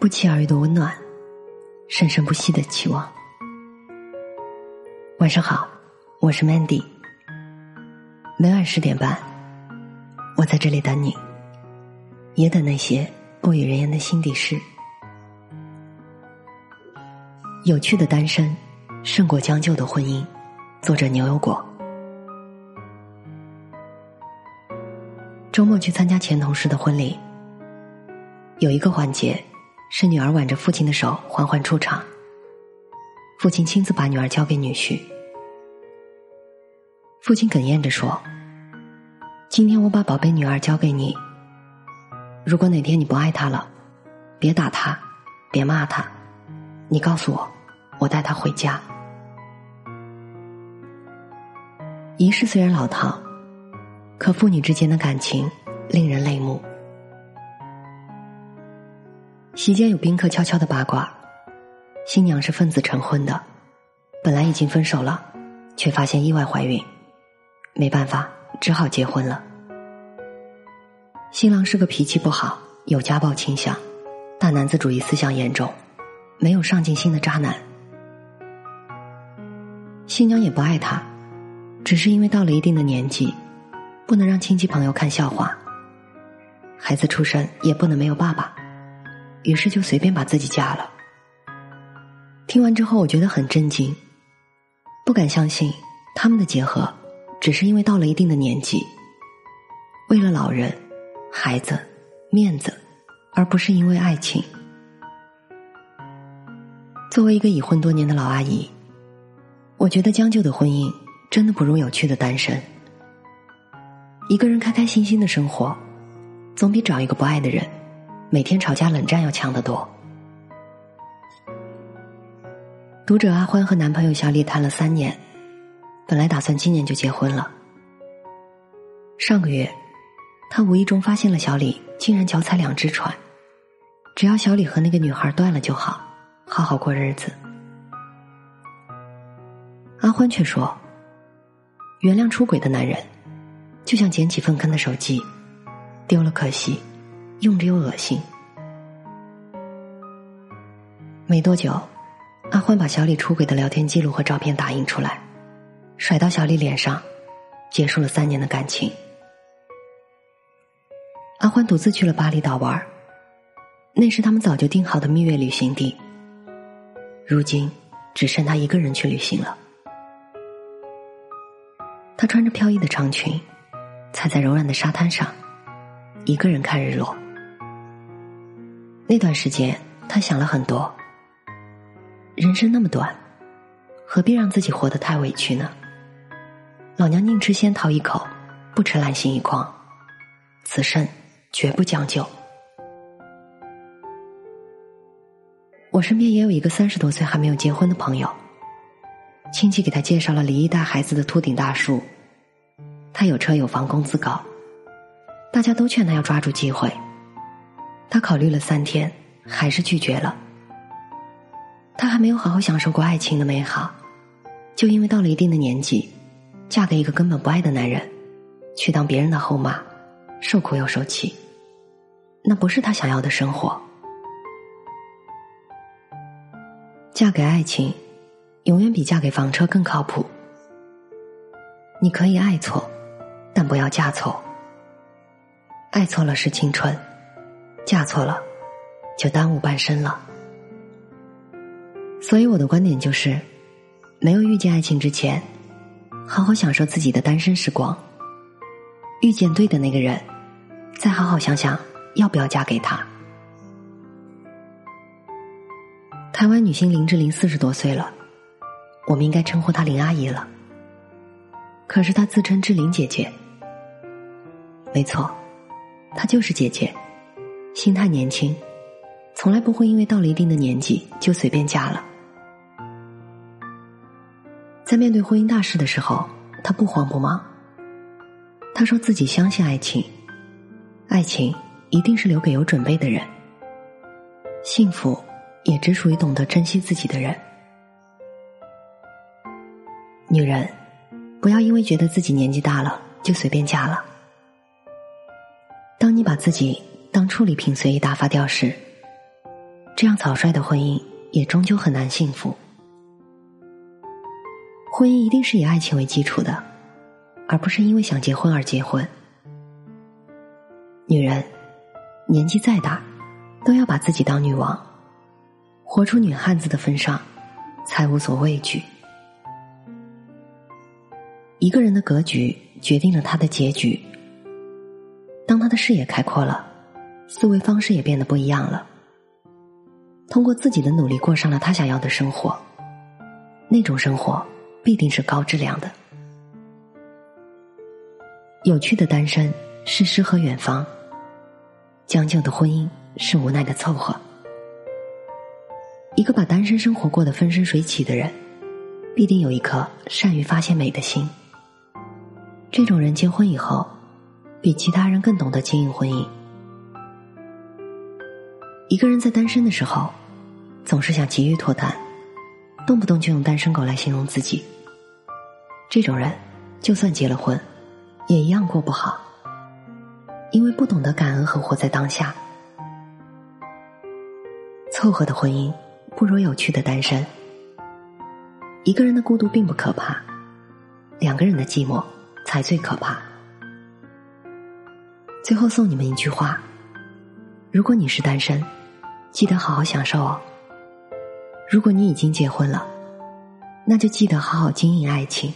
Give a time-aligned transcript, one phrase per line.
[0.00, 0.90] 不期而遇的温暖，
[1.86, 3.06] 生生不息的期望。
[5.18, 5.68] 晚上好，
[6.20, 6.82] 我是 Mandy。
[8.38, 9.14] 每晚十点半，
[10.38, 11.14] 我在这里等你，
[12.34, 13.06] 也等那些
[13.42, 14.58] 不语人言的心底事。
[17.66, 18.56] 有趣的单身，
[19.02, 20.24] 胜过将就的婚姻。
[20.80, 21.62] 作者牛油果。
[25.52, 27.18] 周末去参加前同事的婚礼，
[28.60, 29.38] 有一个环节
[29.92, 32.00] 是女儿挽着父亲的手缓缓出场，
[33.40, 35.00] 父亲亲自把女儿交给女婿。
[37.20, 38.22] 父亲哽咽着说
[39.50, 41.12] ：“今天我把宝贝女儿交给你，
[42.46, 43.68] 如果哪天你不爱她了，
[44.38, 44.96] 别打她，
[45.50, 46.06] 别骂她，
[46.88, 47.50] 你告诉我，
[47.98, 48.80] 我带她回家。”
[52.16, 53.20] 仪式虽然老套，
[54.18, 55.50] 可父女之间的感情
[55.88, 56.38] 令人泪
[59.62, 61.12] 席间有宾客悄悄的八卦，
[62.06, 63.38] 新娘是奉子成婚的，
[64.24, 65.22] 本来已经分手了，
[65.76, 66.82] 却发现意外怀孕，
[67.74, 68.26] 没办法，
[68.58, 69.44] 只好结婚了。
[71.30, 73.76] 新郎是个脾气不好、有家暴倾向、
[74.38, 75.70] 大男子主义思想严重、
[76.38, 77.54] 没有上进心的渣男。
[80.06, 81.02] 新娘也不爱他。
[81.84, 83.34] 只是因为到了一定的年纪，
[84.06, 85.54] 不能让亲戚朋友看笑话，
[86.78, 88.54] 孩子出生也不能没有爸爸，
[89.42, 90.90] 于是就随便把自己嫁了。
[92.46, 93.94] 听完之后，我觉得很震惊，
[95.06, 95.72] 不敢相信
[96.14, 96.92] 他们的结合
[97.40, 98.80] 只是因为到了一定的年纪，
[100.08, 100.76] 为了老人、
[101.32, 101.78] 孩子、
[102.30, 102.72] 面子，
[103.32, 104.42] 而不是因为爱情。
[107.10, 108.68] 作为一个已婚多年的老阿姨，
[109.76, 110.92] 我觉得将就的婚姻。
[111.30, 112.60] 真的不如有趣的单身。
[114.28, 115.76] 一个人开开心心的生活，
[116.56, 117.64] 总比找一个不爱的人，
[118.32, 119.88] 每天吵架冷战要强得多。
[123.04, 125.18] 读者阿欢和男朋友小李谈了三年，
[126.06, 127.50] 本来打算今年就结婚了。
[129.18, 129.68] 上个月，
[130.48, 133.12] 他无意中发现了小李竟然脚踩两只船，
[134.14, 136.00] 只要小李和那个女孩断了就好，
[136.46, 137.32] 好好过日子。
[140.00, 140.72] 阿欢却说。
[141.98, 142.96] 原谅出轨的男人，
[143.84, 145.20] 就像捡起粪坑的手机，
[146.06, 146.80] 丢了可惜，
[147.40, 148.20] 用着又恶心。
[151.26, 151.80] 没多久，
[152.50, 155.22] 阿欢把小李出轨的聊天记录和照片打印出来，
[155.96, 157.00] 甩到小李脸上，
[157.70, 158.92] 结束了三年的感情。
[161.38, 162.84] 阿欢独自去了巴厘岛玩，
[163.94, 165.96] 那是他们早就定好的蜜月旅行地。
[167.26, 167.70] 如今，
[168.12, 169.56] 只剩他一个人去旅行了。
[172.18, 173.40] 她穿着飘逸的长裙，
[174.12, 175.26] 踩在柔软的沙滩上，
[176.26, 177.16] 一个人看日落。
[179.10, 179.76] 那段时间，
[180.08, 180.88] 他想了很多。
[182.36, 183.12] 人生那么短，
[184.06, 185.68] 何必让自己活得太委屈呢？
[186.96, 188.24] 老娘宁吃仙桃一口，
[188.72, 189.68] 不吃烂心一筐。
[190.62, 191.04] 此生
[191.50, 192.24] 绝不将就。
[195.90, 198.30] 我身边也有一个三十多岁还没有结婚的朋友。
[199.52, 202.00] 亲戚给他介绍了离异带孩子的秃顶大叔，
[203.12, 204.40] 他有车有房，工资高，
[205.52, 206.88] 大家都劝他要抓住机会。
[208.10, 209.10] 他考虑了三天，
[209.46, 210.36] 还是拒绝了。
[211.96, 213.90] 他还没有好好享受过爱情的美好，
[214.74, 216.10] 就因为到了一定的年纪，
[216.68, 218.06] 嫁给一个根本不爱的男人，
[218.76, 219.80] 去当别人的后妈，
[220.40, 221.34] 受苦又受气，
[222.42, 223.80] 那不是他想要的生活。
[227.14, 227.94] 嫁给爱情。
[228.64, 230.24] 永远比嫁给房车更靠谱。
[232.00, 232.88] 你可以爱错，
[233.54, 234.40] 但不要嫁错。
[235.90, 236.94] 爱错了是青春，
[237.90, 238.40] 嫁错了
[239.18, 240.20] 就耽误半生了。
[242.22, 243.36] 所以我的观点就是，
[244.20, 245.42] 没有遇见爱情之前，
[246.24, 247.98] 好好享受自己的单身时光。
[249.22, 250.22] 遇见对的那个人，
[251.00, 251.76] 再好好想想
[252.14, 253.04] 要不要嫁给他。
[256.32, 258.14] 台湾女星林志玲四十多岁了。
[259.08, 260.46] 我们应该称呼她林阿姨了。
[261.88, 263.32] 可是她自称志玲姐姐，
[264.94, 265.28] 没错，
[266.14, 266.94] 她就是姐姐，
[267.74, 268.54] 心态年轻，
[269.34, 272.04] 从来不会因为到了一定的年纪就随便嫁了。
[274.84, 276.28] 在面对婚姻大事的时候，
[276.64, 277.40] 她不慌不忙。
[278.74, 280.04] 她说自己相信爱情，
[281.08, 281.54] 爱情
[281.90, 283.24] 一定是留给有准备的人，
[284.64, 285.16] 幸福
[285.64, 287.34] 也只属于懂得珍惜自己的人。
[290.28, 290.68] 女人，
[291.40, 294.04] 不要因为觉得自己年纪大了就随便嫁了。
[295.98, 296.82] 当你把自己
[297.12, 298.72] 当处理品随意打发掉时，
[299.96, 301.02] 这样草率的婚姻
[301.32, 302.56] 也终究很难幸福。
[304.92, 306.62] 婚姻一定是以爱情为基础的，
[307.48, 309.06] 而不是因为想结婚而结婚。
[311.06, 311.44] 女人
[312.28, 313.02] 年纪再大，
[313.64, 314.80] 都要把自己当女王，
[315.82, 317.20] 活出女汉子的份上，
[317.84, 318.82] 才无所畏惧。
[321.58, 324.00] 一个人的格局决定了他的结局。
[325.46, 326.69] 当他的视野开阔了，
[327.32, 328.84] 思维方式也变得不一样了。
[330.28, 332.58] 通过自己的努力过上了他想要的生活，
[333.68, 334.44] 那种生活
[334.82, 335.88] 必定是高质量的。
[338.64, 339.52] 有趣的单身
[339.84, 340.84] 是诗和远方，
[342.04, 344.12] 将就的婚姻是无奈的凑合。
[346.16, 348.28] 一个把单身生活过得风生水起的人，
[349.14, 351.30] 必定有一颗善于发现美的心。
[352.72, 353.86] 这种人结婚以后。
[354.62, 356.28] 比其他人更懂得经营婚姻。
[358.90, 360.12] 一个人在单身的时候，
[360.84, 361.96] 总是想急于脱单，
[362.88, 364.64] 动不动就用单身狗来形容自己。
[365.88, 366.36] 这种人，
[366.80, 367.58] 就算结了婚，
[368.26, 369.16] 也一样过不好，
[370.50, 372.34] 因为不懂得感恩和活在当下。
[374.92, 375.72] 凑合的婚姻
[376.16, 377.24] 不如有趣的单身。
[378.82, 380.20] 一个人的孤独并不可怕，
[381.20, 382.02] 两个人的寂寞
[382.44, 383.18] 才最可怕。
[385.44, 386.60] 最后送你们一句话：
[387.70, 388.60] 如果你是单身，
[389.32, 390.38] 记得好好享受哦；
[391.70, 392.86] 如果你已经结婚了，
[393.86, 395.52] 那就记得好好经营爱情。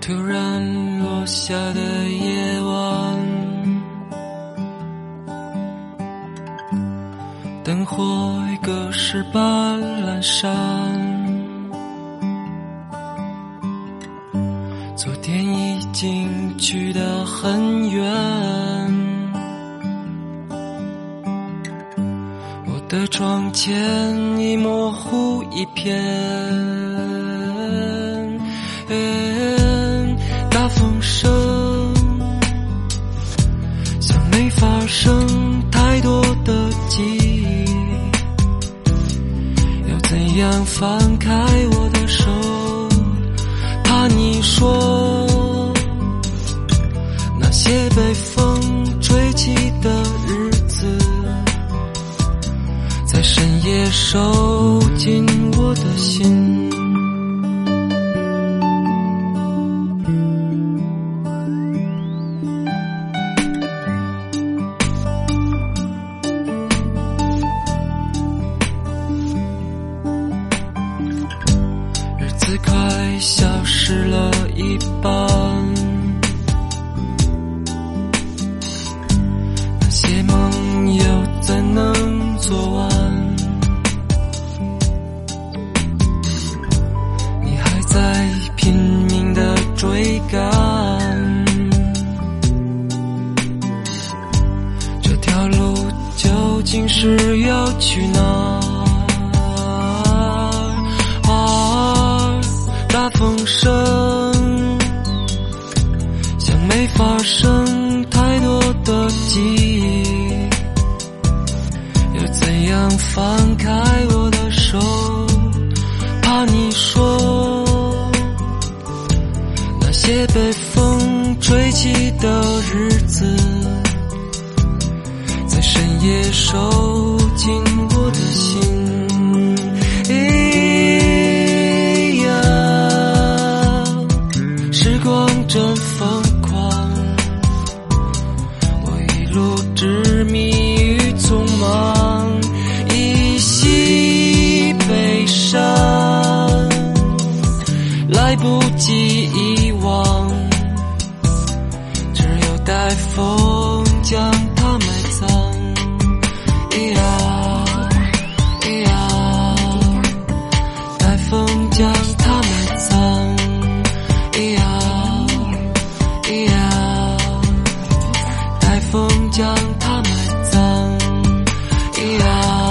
[0.00, 2.33] 突然落下的夜
[9.34, 10.48] 斑阑珊
[14.94, 18.04] 昨天已经去得很远。
[22.64, 23.74] 我的窗前
[24.38, 26.00] 已模糊一片
[30.48, 31.92] 大风声
[34.00, 35.23] 像没发生。
[40.44, 41.32] 想放开
[41.72, 42.30] 我的手，
[43.82, 45.72] 怕你说
[47.40, 50.86] 那些被风吹起的日子，
[53.06, 55.24] 在深夜收紧
[55.56, 56.53] 我的心。
[72.46, 72.74] 子快
[73.20, 75.10] 消失了一半，
[79.80, 81.04] 那些梦又
[81.40, 82.90] 怎能做完？
[87.42, 91.44] 你还在拼命的追赶，
[95.00, 95.74] 这条路
[96.14, 98.33] 究竟是要去哪？
[113.14, 113.70] 放开
[114.10, 114.76] 我的手？
[116.20, 117.64] 怕你说
[119.80, 122.42] 那些被风吹起的
[122.72, 123.36] 日子。
[125.46, 126.58] 在深夜守
[149.24, 150.28] 遗忘。
[152.14, 154.86] 只有带风将它埋
[155.18, 155.28] 葬
[156.72, 157.64] 一样
[158.66, 158.92] 一样
[160.98, 163.36] 带风将它埋葬
[164.38, 165.26] 一样
[166.30, 166.54] 一样
[168.60, 170.10] 带风将它埋
[170.50, 170.98] 葬
[171.98, 172.63] 一样